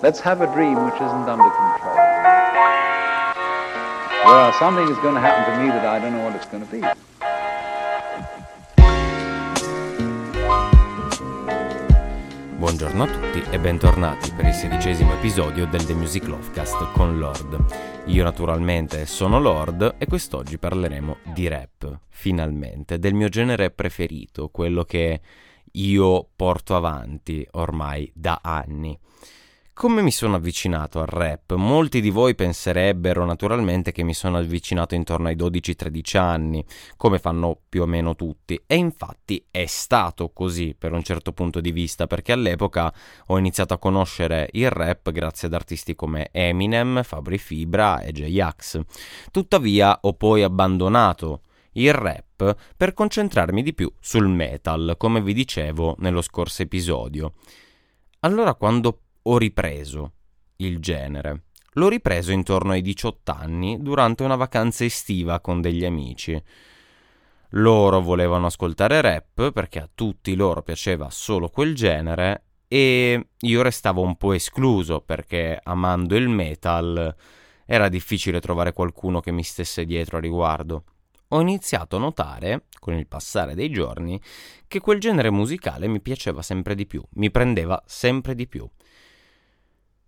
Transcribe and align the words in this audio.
Let's 0.00 0.20
have 0.20 0.40
a 0.42 0.46
dream 0.54 0.84
which 0.84 0.94
isn't 0.94 1.28
under 1.28 1.50
control. 1.50 1.96
Well, 4.24 4.52
something 4.52 4.88
is 4.88 4.96
going 4.98 5.14
to 5.14 5.20
happen 5.20 5.52
to 5.52 5.60
me 5.60 5.70
that 5.70 5.84
I 5.84 5.98
don't 5.98 6.12
know 6.12 6.22
what 6.22 6.36
it's 6.36 6.46
going 6.46 6.64
to 6.64 6.70
be. 6.70 6.86
Buongiorno 12.58 13.02
a 13.02 13.06
tutti 13.06 13.42
e 13.50 13.58
bentornati 13.58 14.32
per 14.34 14.46
il 14.46 14.52
sedicesimo 14.52 15.14
episodio 15.14 15.66
del 15.66 15.84
The 15.84 15.94
Music 15.94 16.28
Lovecast 16.28 16.92
con 16.92 17.18
Lord. 17.18 18.04
Io 18.04 18.22
naturalmente 18.22 19.04
sono 19.04 19.40
Lord 19.40 19.96
e 19.98 20.06
quest'oggi 20.06 20.58
parleremo 20.58 21.16
di 21.24 21.48
rap, 21.48 22.02
finalmente, 22.08 23.00
del 23.00 23.14
mio 23.14 23.28
genere 23.28 23.72
preferito, 23.72 24.48
quello 24.50 24.84
che 24.84 25.20
io 25.72 26.28
porto 26.36 26.76
avanti 26.76 27.44
ormai 27.50 28.08
da 28.14 28.38
anni. 28.40 28.96
Come 29.78 30.02
mi 30.02 30.10
sono 30.10 30.34
avvicinato 30.34 30.98
al 30.98 31.06
rap? 31.06 31.54
Molti 31.54 32.00
di 32.00 32.10
voi 32.10 32.34
penserebbero 32.34 33.24
naturalmente 33.24 33.92
che 33.92 34.02
mi 34.02 34.12
sono 34.12 34.36
avvicinato 34.36 34.96
intorno 34.96 35.28
ai 35.28 35.36
12-13 35.36 36.16
anni, 36.18 36.64
come 36.96 37.20
fanno 37.20 37.56
più 37.68 37.82
o 37.82 37.86
meno 37.86 38.16
tutti, 38.16 38.60
e 38.66 38.74
infatti 38.74 39.46
è 39.52 39.66
stato 39.66 40.32
così 40.32 40.74
per 40.76 40.90
un 40.90 41.04
certo 41.04 41.32
punto 41.32 41.60
di 41.60 41.70
vista, 41.70 42.08
perché 42.08 42.32
all'epoca 42.32 42.92
ho 43.26 43.38
iniziato 43.38 43.72
a 43.72 43.78
conoscere 43.78 44.48
il 44.54 44.68
rap 44.68 45.12
grazie 45.12 45.46
ad 45.46 45.54
artisti 45.54 45.94
come 45.94 46.30
Eminem, 46.32 47.04
Fabri 47.04 47.38
Fibra 47.38 48.00
e 48.00 48.10
J-Ax. 48.10 48.80
Tuttavia 49.30 49.96
ho 50.02 50.12
poi 50.14 50.42
abbandonato 50.42 51.42
il 51.74 51.94
rap 51.94 52.56
per 52.76 52.94
concentrarmi 52.94 53.62
di 53.62 53.74
più 53.74 53.88
sul 54.00 54.26
metal, 54.26 54.96
come 54.98 55.22
vi 55.22 55.34
dicevo 55.34 55.94
nello 56.00 56.20
scorso 56.20 56.62
episodio. 56.62 57.34
Allora 58.22 58.54
quando 58.54 59.02
ho 59.30 59.36
ripreso 59.36 60.12
il 60.56 60.78
genere. 60.78 61.44
L'ho 61.72 61.88
ripreso 61.88 62.32
intorno 62.32 62.72
ai 62.72 62.80
18 62.80 63.30
anni 63.30 63.76
durante 63.80 64.22
una 64.22 64.36
vacanza 64.36 64.84
estiva 64.84 65.40
con 65.40 65.60
degli 65.60 65.84
amici. 65.84 66.42
Loro 67.52 68.00
volevano 68.00 68.46
ascoltare 68.46 69.00
rap 69.00 69.52
perché 69.52 69.80
a 69.80 69.88
tutti 69.94 70.34
loro 70.34 70.62
piaceva 70.62 71.10
solo 71.10 71.50
quel 71.50 71.74
genere 71.74 72.44
e 72.68 73.28
io 73.38 73.62
restavo 73.62 74.00
un 74.00 74.16
po' 74.16 74.32
escluso 74.32 75.00
perché 75.00 75.58
amando 75.62 76.16
il 76.16 76.28
metal 76.28 77.14
era 77.66 77.88
difficile 77.88 78.40
trovare 78.40 78.72
qualcuno 78.72 79.20
che 79.20 79.30
mi 79.30 79.42
stesse 79.42 79.84
dietro 79.84 80.16
a 80.16 80.20
riguardo. 80.20 80.84
Ho 81.28 81.40
iniziato 81.42 81.96
a 81.96 82.00
notare, 82.00 82.64
con 82.80 82.94
il 82.94 83.06
passare 83.06 83.54
dei 83.54 83.70
giorni, 83.70 84.18
che 84.66 84.80
quel 84.80 84.98
genere 84.98 85.30
musicale 85.30 85.86
mi 85.86 86.00
piaceva 86.00 86.40
sempre 86.40 86.74
di 86.74 86.86
più, 86.86 87.02
mi 87.12 87.30
prendeva 87.30 87.82
sempre 87.84 88.34
di 88.34 88.46
più. 88.48 88.66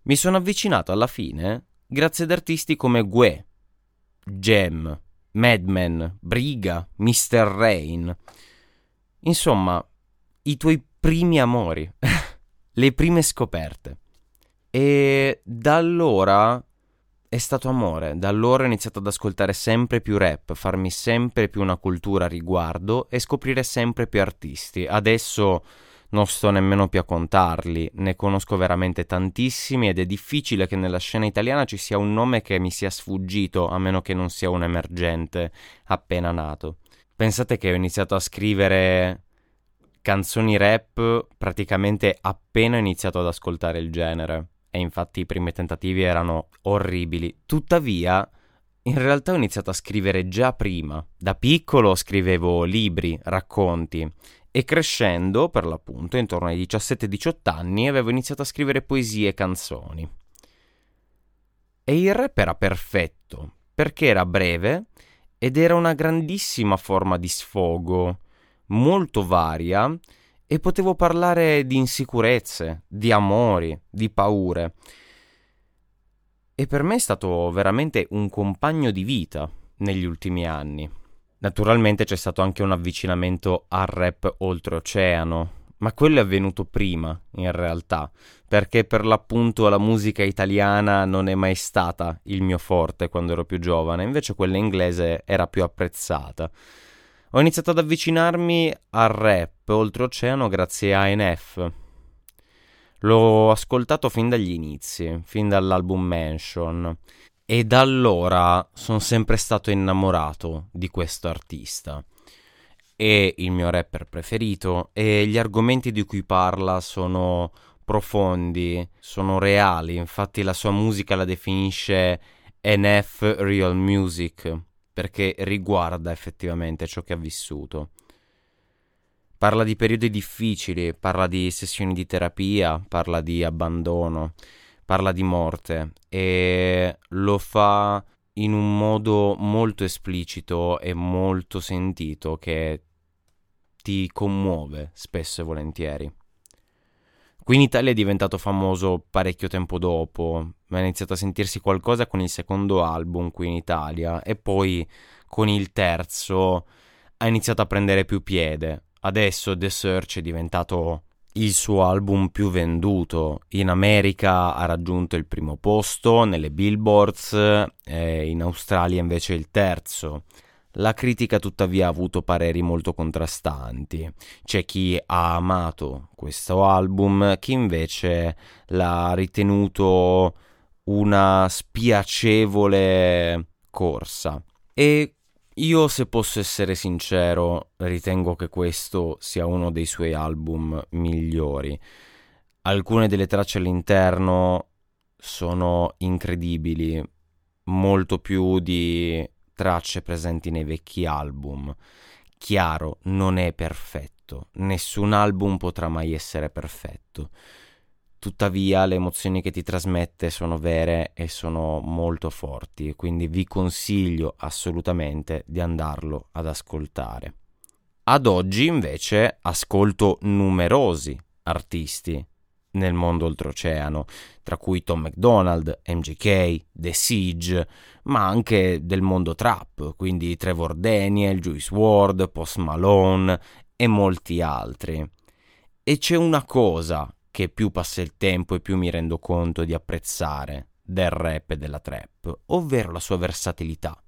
Mi 0.03 0.15
sono 0.15 0.37
avvicinato 0.37 0.91
alla 0.91 1.05
fine 1.05 1.65
grazie 1.85 2.23
ad 2.23 2.31
artisti 2.31 2.75
come 2.75 3.03
Gue, 3.03 3.45
Gem, 4.25 4.99
Madman, 5.33 6.17
Briga, 6.19 6.87
Mr. 6.95 7.37
Rain. 7.37 8.17
Insomma, 9.19 9.85
i 10.43 10.57
tuoi 10.57 10.83
primi 10.99 11.39
amori, 11.39 11.87
le 12.71 12.93
prime 12.93 13.21
scoperte. 13.21 13.97
E 14.71 15.41
da 15.43 15.75
allora 15.75 16.63
è 17.29 17.37
stato 17.37 17.69
amore, 17.69 18.17
da 18.17 18.29
allora 18.29 18.63
ho 18.63 18.65
iniziato 18.65 18.97
ad 18.97 19.07
ascoltare 19.07 19.53
sempre 19.53 20.01
più 20.01 20.17
rap, 20.17 20.55
farmi 20.55 20.89
sempre 20.89 21.47
più 21.47 21.61
una 21.61 21.77
cultura 21.77 22.25
a 22.25 22.27
riguardo 22.27 23.07
e 23.09 23.19
scoprire 23.19 23.61
sempre 23.61 24.07
più 24.07 24.19
artisti. 24.19 24.87
Adesso 24.87 25.63
non 26.11 26.27
sto 26.27 26.49
nemmeno 26.49 26.87
più 26.87 26.99
a 26.99 27.03
contarli, 27.03 27.89
ne 27.95 28.15
conosco 28.15 28.57
veramente 28.57 29.05
tantissimi 29.05 29.89
ed 29.89 29.99
è 29.99 30.05
difficile 30.05 30.67
che 30.67 30.75
nella 30.75 30.97
scena 30.97 31.25
italiana 31.25 31.65
ci 31.65 31.77
sia 31.77 31.97
un 31.97 32.13
nome 32.13 32.41
che 32.41 32.59
mi 32.59 32.71
sia 32.71 32.89
sfuggito, 32.89 33.67
a 33.67 33.77
meno 33.77 34.01
che 34.01 34.13
non 34.13 34.29
sia 34.29 34.49
un 34.49 34.63
emergente 34.63 35.51
appena 35.85 36.31
nato. 36.31 36.77
Pensate 37.15 37.57
che 37.57 37.71
ho 37.71 37.75
iniziato 37.75 38.15
a 38.15 38.19
scrivere 38.19 39.23
canzoni 40.01 40.57
rap 40.57 41.27
praticamente 41.37 42.17
appena 42.19 42.77
ho 42.77 42.79
iniziato 42.79 43.19
ad 43.19 43.27
ascoltare 43.27 43.77
il 43.77 43.91
genere 43.91 44.47
e 44.71 44.79
infatti 44.79 45.19
i 45.19 45.25
primi 45.25 45.51
tentativi 45.51 46.01
erano 46.01 46.49
orribili. 46.63 47.41
Tuttavia, 47.45 48.27
in 48.83 48.97
realtà 48.97 49.33
ho 49.33 49.35
iniziato 49.35 49.69
a 49.69 49.73
scrivere 49.73 50.27
già 50.27 50.53
prima. 50.53 51.05
Da 51.15 51.35
piccolo 51.35 51.93
scrivevo 51.93 52.63
libri, 52.63 53.17
racconti 53.21 54.11
e 54.51 54.65
crescendo, 54.65 55.47
per 55.49 55.65
l'appunto, 55.65 56.17
intorno 56.17 56.47
ai 56.47 56.57
17-18 56.57 57.33
anni, 57.43 57.87
avevo 57.87 58.09
iniziato 58.09 58.41
a 58.41 58.45
scrivere 58.45 58.81
poesie 58.81 59.29
e 59.29 59.33
canzoni. 59.33 60.09
E 61.83 61.99
il 61.99 62.13
rap 62.13 62.37
era 62.37 62.53
perfetto, 62.53 63.55
perché 63.73 64.07
era 64.07 64.25
breve 64.25 64.85
ed 65.37 65.57
era 65.57 65.73
una 65.73 65.93
grandissima 65.93 66.75
forma 66.75 67.17
di 67.17 67.29
sfogo, 67.29 68.19
molto 68.67 69.25
varia, 69.25 69.97
e 70.45 70.59
potevo 70.59 70.95
parlare 70.95 71.65
di 71.65 71.77
insicurezze, 71.77 72.83
di 72.87 73.11
amori, 73.11 73.79
di 73.89 74.09
paure. 74.09 74.73
E 76.53 76.67
per 76.67 76.83
me 76.83 76.95
è 76.95 76.99
stato 76.99 77.49
veramente 77.51 78.05
un 78.09 78.29
compagno 78.29 78.91
di 78.91 79.03
vita 79.03 79.49
negli 79.77 80.03
ultimi 80.03 80.45
anni. 80.45 81.00
Naturalmente 81.43 82.03
c'è 82.03 82.15
stato 82.15 82.43
anche 82.43 82.61
un 82.61 82.71
avvicinamento 82.71 83.65
al 83.69 83.87
rap 83.87 84.35
oltreoceano, 84.37 85.51
ma 85.77 85.91
quello 85.91 86.19
è 86.19 86.21
avvenuto 86.21 86.65
prima, 86.65 87.19
in 87.37 87.51
realtà, 87.51 88.11
perché 88.47 88.83
per 88.83 89.03
l'appunto 89.03 89.67
la 89.67 89.79
musica 89.79 90.21
italiana 90.21 91.03
non 91.05 91.27
è 91.27 91.33
mai 91.33 91.55
stata 91.55 92.19
il 92.25 92.43
mio 92.43 92.59
forte 92.59 93.09
quando 93.09 93.31
ero 93.31 93.43
più 93.45 93.57
giovane, 93.57 94.03
invece 94.03 94.35
quella 94.35 94.57
inglese 94.57 95.23
era 95.25 95.47
più 95.47 95.63
apprezzata. 95.63 96.47
Ho 97.31 97.39
iniziato 97.39 97.71
ad 97.71 97.79
avvicinarmi 97.79 98.71
al 98.91 99.09
rap 99.09 99.67
oltreoceano 99.69 100.47
grazie 100.47 100.93
a 100.93 101.07
NF. 101.07 101.71
L'ho 102.99 103.49
ascoltato 103.49 104.09
fin 104.09 104.29
dagli 104.29 104.51
inizi, 104.51 105.19
fin 105.23 105.49
dall'album 105.49 106.03
Mansion, 106.03 106.95
e 107.51 107.65
da 107.65 107.81
allora 107.81 108.65
sono 108.73 108.99
sempre 108.99 109.35
stato 109.35 109.71
innamorato 109.71 110.69
di 110.71 110.87
questo 110.87 111.27
artista. 111.27 112.01
È 112.95 113.33
il 113.35 113.51
mio 113.51 113.69
rapper 113.69 114.05
preferito 114.05 114.91
e 114.93 115.27
gli 115.27 115.37
argomenti 115.37 115.91
di 115.91 116.05
cui 116.05 116.23
parla 116.23 116.79
sono 116.79 117.51
profondi, 117.83 118.87
sono 118.99 119.37
reali, 119.37 119.97
infatti 119.97 120.43
la 120.43 120.53
sua 120.53 120.71
musica 120.71 121.17
la 121.17 121.25
definisce 121.25 122.21
NF 122.61 123.35
Real 123.39 123.75
Music 123.75 124.57
perché 124.93 125.35
riguarda 125.39 126.13
effettivamente 126.13 126.87
ciò 126.87 127.03
che 127.03 127.11
ha 127.11 127.17
vissuto. 127.17 127.89
Parla 129.37 129.65
di 129.65 129.75
periodi 129.75 130.09
difficili, 130.09 130.93
parla 130.93 131.27
di 131.27 131.51
sessioni 131.51 131.93
di 131.93 132.05
terapia, 132.05 132.81
parla 132.87 133.19
di 133.19 133.43
abbandono, 133.43 134.35
parla 134.91 135.13
di 135.13 135.23
morte 135.23 135.93
e 136.09 136.97
lo 137.11 137.37
fa 137.37 138.03
in 138.33 138.51
un 138.51 138.77
modo 138.77 139.37
molto 139.37 139.85
esplicito 139.85 140.81
e 140.81 140.93
molto 140.93 141.61
sentito 141.61 142.35
che 142.35 142.83
ti 143.81 144.09
commuove 144.11 144.91
spesso 144.93 145.39
e 145.39 145.43
volentieri. 145.45 146.13
Qui 147.41 147.55
in 147.55 147.61
Italia 147.61 147.91
è 147.91 147.93
diventato 147.93 148.37
famoso 148.37 149.01
parecchio 149.09 149.47
tempo 149.47 149.79
dopo, 149.79 150.55
ma 150.67 150.77
ha 150.79 150.81
iniziato 150.81 151.13
a 151.13 151.15
sentirsi 151.15 151.61
qualcosa 151.61 152.05
con 152.05 152.19
il 152.19 152.29
secondo 152.29 152.83
album 152.83 153.31
qui 153.31 153.47
in 153.47 153.53
Italia 153.53 154.21
e 154.21 154.35
poi 154.35 154.85
con 155.25 155.47
il 155.47 155.71
terzo 155.71 156.65
ha 157.15 157.27
iniziato 157.27 157.61
a 157.61 157.65
prendere 157.65 158.03
più 158.03 158.23
piede. 158.23 158.87
Adesso 158.99 159.55
The 159.55 159.69
Search 159.69 160.17
è 160.17 160.21
diventato 160.21 161.03
il 161.33 161.53
suo 161.53 161.85
album 161.85 162.29
più 162.29 162.49
venduto. 162.49 163.41
In 163.49 163.69
America 163.69 164.55
ha 164.55 164.65
raggiunto 164.65 165.15
il 165.15 165.25
primo 165.25 165.57
posto 165.57 166.23
nelle 166.23 166.51
Billboards, 166.51 167.33
e 167.83 168.29
in 168.29 168.41
Australia 168.41 168.99
invece 168.99 169.33
il 169.33 169.49
terzo. 169.49 170.23
La 170.75 170.93
critica 170.93 171.37
tuttavia 171.39 171.87
ha 171.87 171.89
avuto 171.89 172.21
pareri 172.21 172.61
molto 172.61 172.93
contrastanti. 172.93 174.09
C'è 174.43 174.63
chi 174.63 174.97
ha 175.05 175.35
amato 175.35 176.09
questo 176.15 176.63
album, 176.63 177.37
chi 177.39 177.51
invece 177.51 178.37
l'ha 178.67 179.13
ritenuto 179.13 180.33
una 180.83 181.47
spiacevole 181.49 183.47
corsa. 183.69 184.41
E 184.73 185.15
io, 185.63 185.87
se 185.87 186.07
posso 186.07 186.39
essere 186.39 186.73
sincero, 186.73 187.71
ritengo 187.77 188.35
che 188.35 188.49
questo 188.49 189.17
sia 189.19 189.45
uno 189.45 189.71
dei 189.71 189.85
suoi 189.85 190.13
album 190.13 190.81
migliori. 190.91 191.79
Alcune 192.63 193.07
delle 193.07 193.27
tracce 193.27 193.59
all'interno 193.59 194.69
sono 195.15 195.93
incredibili, 195.97 197.03
molto 197.65 198.17
più 198.17 198.59
di 198.59 199.27
tracce 199.53 200.01
presenti 200.01 200.49
nei 200.49 200.63
vecchi 200.63 201.05
album. 201.05 201.75
Chiaro, 202.39 202.97
non 203.03 203.37
è 203.37 203.53
perfetto, 203.53 204.47
nessun 204.53 205.13
album 205.13 205.57
potrà 205.57 205.89
mai 205.89 206.13
essere 206.13 206.49
perfetto. 206.49 207.29
Tuttavia 208.21 208.85
le 208.85 208.95
emozioni 208.95 209.41
che 209.41 209.49
ti 209.49 209.63
trasmette 209.63 210.29
sono 210.29 210.59
vere 210.59 211.09
e 211.15 211.27
sono 211.27 211.79
molto 211.79 212.29
forti, 212.29 212.93
quindi 212.93 213.27
vi 213.27 213.45
consiglio 213.45 214.35
assolutamente 214.37 215.43
di 215.47 215.59
andarlo 215.59 216.27
ad 216.33 216.45
ascoltare. 216.45 217.33
Ad 218.03 218.27
oggi 218.27 218.67
invece 218.67 219.39
ascolto 219.41 220.19
numerosi 220.21 221.19
artisti 221.43 222.23
nel 222.73 222.93
mondo 222.93 223.25
oltreoceano, 223.25 224.05
tra 224.43 224.55
cui 224.55 224.83
Tom 224.83 225.01
McDonald, 225.01 225.81
MGK, 225.87 226.65
The 226.71 226.93
Siege, 226.93 227.67
ma 228.03 228.27
anche 228.27 228.85
del 228.85 229.01
mondo 229.01 229.33
trap, 229.33 229.95
quindi 229.95 230.37
Trevor 230.37 230.75
Daniel, 230.75 231.39
Juice 231.39 231.73
WRLD, 231.73 232.29
Post 232.29 232.57
Malone 232.57 233.39
e 233.75 233.87
molti 233.87 234.43
altri. 234.43 235.03
E 235.81 235.97
c'è 235.97 236.15
una 236.15 236.45
cosa 236.45 237.11
che 237.31 237.49
più 237.49 237.71
passa 237.71 238.01
il 238.01 238.17
tempo 238.17 238.55
e 238.55 238.59
più 238.59 238.77
mi 238.77 238.89
rendo 238.89 239.17
conto 239.17 239.63
di 239.63 239.73
apprezzare 239.73 240.67
del 240.83 241.09
rap 241.09 241.51
e 241.51 241.57
della 241.57 241.79
trap, 241.79 242.39
ovvero 242.47 242.91
la 242.91 242.99
sua 242.99 243.17
versatilità 243.17 243.99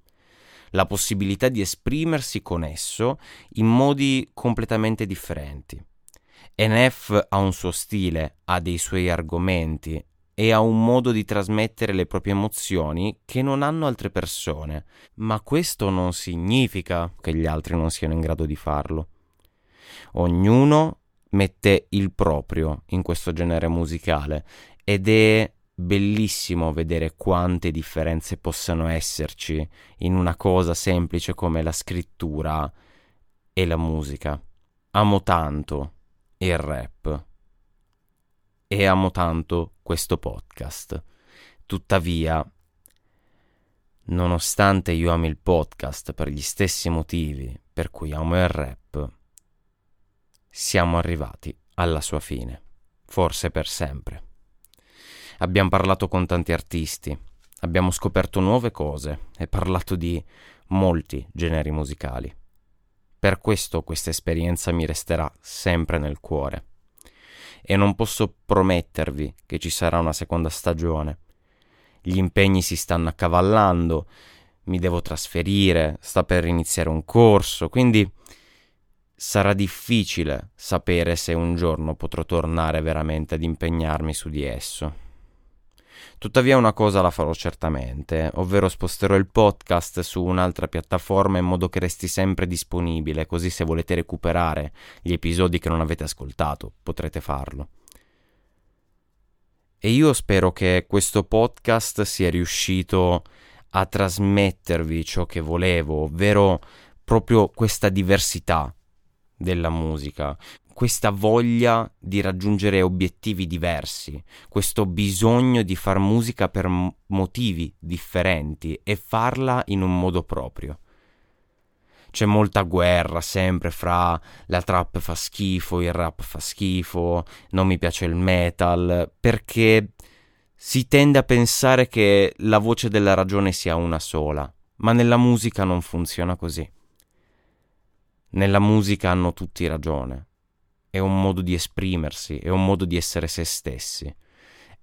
la 0.74 0.86
possibilità 0.86 1.50
di 1.50 1.62
esprimersi 1.62 2.42
con 2.42 2.64
esso 2.64 3.20
in 3.54 3.66
modi 3.66 4.30
completamente 4.34 5.06
differenti. 5.06 5.84
NF 6.56 7.28
ha 7.30 7.38
un 7.38 7.54
suo 7.54 7.72
stile, 7.72 8.38
ha 8.46 8.60
dei 8.60 8.78
suoi 8.78 9.10
argomenti 9.10 10.04
e 10.36 10.52
ha 10.52 10.60
un 10.60 10.84
modo 10.84 11.12
di 11.12 11.26
trasmettere 11.26 11.94
le 11.94 12.06
proprie 12.06 12.34
emozioni 12.34 13.19
che 13.24 13.42
non 13.42 13.62
hanno 13.62 13.86
altre 13.86 14.10
persone, 14.10 14.86
ma 15.16 15.40
questo 15.42 15.90
non 15.90 16.12
significa 16.14 17.12
che 17.22 17.36
gli 17.36 17.46
altri 17.46 17.76
non 17.76 17.92
siano 17.92 18.14
in 18.14 18.19
grado 18.19 18.46
di 18.46 18.56
farlo. 18.56 19.08
Ognuno 20.14 21.02
mette 21.33 21.88
il 21.89 22.12
proprio 22.12 22.83
in 22.88 23.01
questo 23.01 23.33
genere 23.33 23.68
musicale 23.68 24.45
ed 24.83 25.07
è 25.07 25.51
bellissimo 25.75 26.71
vedere 26.71 27.15
quante 27.15 27.71
differenze 27.71 28.38
possano 28.38 28.88
esserci 28.88 29.68
in 30.00 30.15
una 30.15 30.35
cosa 30.35 30.74
semplice 30.74 31.33
come 31.33 31.62
la 31.62 31.71
scrittura 31.71 32.71
e 33.51 33.65
la 33.65 33.77
musica. 33.77 34.39
Amo 34.91 35.24
tanto 35.24 35.94
il 36.38 36.57
rap 36.57 37.25
e 38.68 38.85
amo 38.85 39.12
tanto 39.12 39.74
questo 39.81 40.18
podcast. 40.18 41.03
Tuttavia, 41.65 42.45
nonostante 44.06 44.91
io 44.91 45.12
ami 45.12 45.27
il 45.27 45.38
podcast 45.38 46.13
per 46.13 46.27
gli 46.27 46.41
stessi 46.41 46.89
motivi 46.89 47.59
per 47.71 47.89
cui 47.89 48.12
amo 48.12 48.35
il 48.35 48.47
rap, 48.47 49.12
siamo 50.56 51.00
arrivati 51.00 51.58
alla 51.76 52.00
sua 52.00 52.20
fine, 52.20 52.62
forse 53.08 53.50
per 53.50 53.66
sempre. 53.66 54.22
Abbiamo 55.40 55.70
parlato 55.70 56.08
con 56.08 56.28
tanti 56.28 56.52
artisti, 56.52 57.18
abbiamo 57.62 57.90
scoperto 57.90 58.40
nuove 58.40 58.70
cose 58.70 59.30
e 59.36 59.48
parlato 59.48 59.96
di 59.96 60.24
molti 60.68 61.28
generi 61.32 61.72
musicali. 61.72 62.32
Per 63.18 63.40
questo 63.40 63.82
questa 63.82 64.12
esperienza 64.12 64.72
mi 64.72 64.86
resterà 64.86 65.32
sempre 65.42 65.98
nel 65.98 66.20
cuore. 66.20 66.66
E 67.64 67.76
non 67.76 67.96
posso 67.96 68.32
promettervi 68.46 69.34
che 69.48 69.58
ci 69.58 69.72
sarà 69.72 69.98
una 69.98 70.14
seconda 70.14 70.50
stagione. 70.50 71.18
Gli 72.00 72.18
impegni 72.18 72.62
si 72.62 72.76
stanno 72.76 73.10
accavallando, 73.10 74.08
mi 74.66 74.78
devo 74.78 75.02
trasferire, 75.02 75.98
sta 76.00 76.24
per 76.24 76.46
iniziare 76.46 76.90
un 76.90 77.04
corso, 77.06 77.70
quindi 77.70 78.08
sarà 79.15 79.54
difficile 79.54 80.50
sapere 80.56 81.15
se 81.15 81.33
un 81.33 81.56
giorno 81.56 81.95
potrò 81.95 82.25
tornare 82.25 82.81
veramente 82.81 83.36
ad 83.36 83.44
impegnarmi 83.44 84.13
su 84.13 84.30
di 84.30 84.44
esso. 84.44 85.01
Tuttavia 86.18 86.57
una 86.57 86.74
cosa 86.74 87.01
la 87.01 87.12
farò 87.12 87.33
certamente, 87.33 88.31
ovvero 88.36 88.69
sposterò 88.69 89.15
il 89.15 89.27
podcast 89.27 90.00
su 90.01 90.24
un'altra 90.24 90.68
piattaforma 90.68 91.38
in 91.38 91.45
modo 91.45 91.69
che 91.69 91.80
resti 91.80 92.07
sempre 92.07 92.48
disponibile, 92.48 93.25
così 93.25 93.50
se 93.50 93.63
volete 93.65 93.95
recuperare 93.95 94.71
gli 95.01 95.12
episodi 95.12 95.59
che 95.59 95.69
non 95.69 95.81
avete 95.81 96.04
ascoltato 96.04 96.71
potrete 96.81 97.19
farlo. 97.19 97.68
E 99.77 99.89
io 99.89 100.13
spero 100.13 100.54
che 100.54 100.86
questo 100.88 101.24
podcast 101.24 102.04
sia 102.04 102.30
riuscito 102.30 103.24
a 103.71 103.86
trasmettervi 103.86 105.04
ciò 105.04 105.25
che 105.25 105.42
volevo, 105.42 106.04
ovvero 106.04 106.62
proprio 107.04 107.50
questa 107.50 107.89
diversità 107.89 108.74
della 109.44 109.69
musica, 109.69 110.36
questa 110.74 111.12
voglia 111.12 111.90
di 112.00 112.19
raggiungere 112.22 112.81
obiettivi 112.81 113.45
diversi, 113.45 114.22
questo 114.50 114.86
bisogno 114.86 115.62
di 115.62 115.75
far 115.75 116.00
musica 116.00 116.50
per 116.50 116.68
motivi 117.07 117.72
differenti 117.78 118.80
e 118.84 118.95
farla 118.95 119.62
in 119.68 119.81
un 119.81 120.00
modo 120.00 120.24
proprio. 120.24 120.80
C'è 122.10 122.25
molta 122.25 122.62
guerra 122.62 123.22
sempre 123.22 123.72
fra 123.72 124.19
la 124.48 124.62
trap 124.62 125.00
fa 125.00 125.16
schifo, 125.16 125.81
il 125.81 125.94
rap 125.94 126.22
fa 126.22 126.40
schifo, 126.40 127.25
non 127.51 127.68
mi 127.68 127.78
piace 127.80 128.06
il 128.06 128.16
metal, 128.16 129.12
perché 129.19 129.94
si 130.56 130.88
tende 130.88 131.18
a 131.18 131.24
pensare 131.24 131.88
che 131.88 132.34
la 132.38 132.60
voce 132.60 132.88
della 132.90 133.16
ragione 133.16 133.51
sia 133.51 133.75
una 133.75 134.00
sola, 134.00 134.51
ma 134.78 134.94
nella 134.94 135.18
musica 135.18 135.63
non 135.63 135.81
funziona 135.81 136.36
così. 136.36 136.69
Nella 138.33 138.59
musica 138.59 139.12
hanno 139.12 139.33
tutti 139.33 139.68
ragione 139.68 140.27
è 140.89 140.97
un 140.97 141.21
modo 141.21 141.41
di 141.41 141.53
esprimersi, 141.53 142.38
è 142.38 142.50
un 142.50 142.65
modo 142.65 142.85
di 142.85 142.97
essere 142.97 143.27
se 143.27 143.44
stessi. 143.44 144.15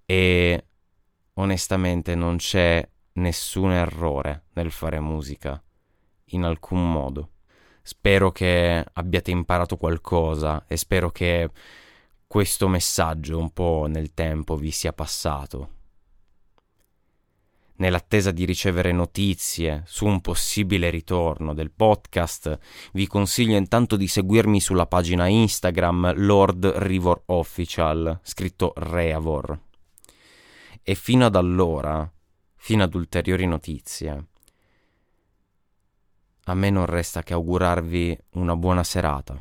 E 0.05 0.67
onestamente 1.35 2.15
non 2.15 2.37
c'è 2.37 2.89
nessun 3.15 3.73
errore 3.73 4.45
nel 4.55 4.71
fare 4.71 5.01
musica, 5.01 5.61
in 6.27 6.45
alcun 6.45 6.91
modo. 6.91 7.31
Spero 7.83 8.31
che 8.31 8.85
abbiate 8.93 9.31
imparato 9.31 9.77
qualcosa 9.77 10.65
e 10.67 10.77
spero 10.77 11.11
che 11.11 11.51
questo 12.27 12.69
messaggio 12.69 13.39
un 13.39 13.53
po' 13.53 13.87
nel 13.89 14.15
tempo 14.15 14.57
vi 14.57 14.71
sia 14.71 14.93
passato 14.93 15.79
Nell'attesa 17.81 18.31
di 18.31 18.45
ricevere 18.45 18.93
notizie 18.93 19.85
su 19.87 20.05
un 20.05 20.21
possibile 20.21 20.91
ritorno 20.91 21.55
del 21.55 21.71
podcast, 21.71 22.59
vi 22.93 23.07
consiglio 23.07 23.57
intanto 23.57 23.97
di 23.97 24.07
seguirmi 24.07 24.61
sulla 24.61 24.87
pagina 24.87 25.29
Instagram 25.29 26.13
Lord 26.17 26.67
Rivor 26.67 27.23
Official, 27.27 28.21
scritto 28.23 28.75
Reavor. 28.77 29.59
E 30.83 30.95
fino 30.95 31.25
ad 31.25 31.37
allora, 31.37 32.11
fino 32.57 32.83
ad 32.83 32.95
ulteriori 32.95 33.47
notizie, 33.47 34.27
a 36.45 36.55
me 36.55 36.69
non 36.69 36.85
resta 36.85 37.23
che 37.23 37.33
augurarvi 37.33 38.19
una 38.33 38.57
buona 38.57 38.85
serata 38.85 39.41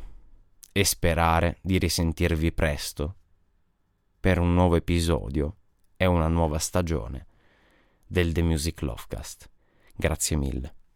e 0.72 0.86
sperare 0.86 1.58
di 1.62 1.78
risentirvi 1.78 2.54
presto 2.54 3.16
per 4.18 4.40
un 4.40 4.54
nuovo 4.54 4.78
episodio 4.78 5.58
e 5.98 6.06
una 6.06 6.30
nuova 6.30 6.58
stagione 6.58 7.28
del 8.12 8.34
The 8.34 8.42
Music 8.42 8.82
Lovecast. 8.82 9.50
Grazie 9.96 10.36
mille. 10.36 10.79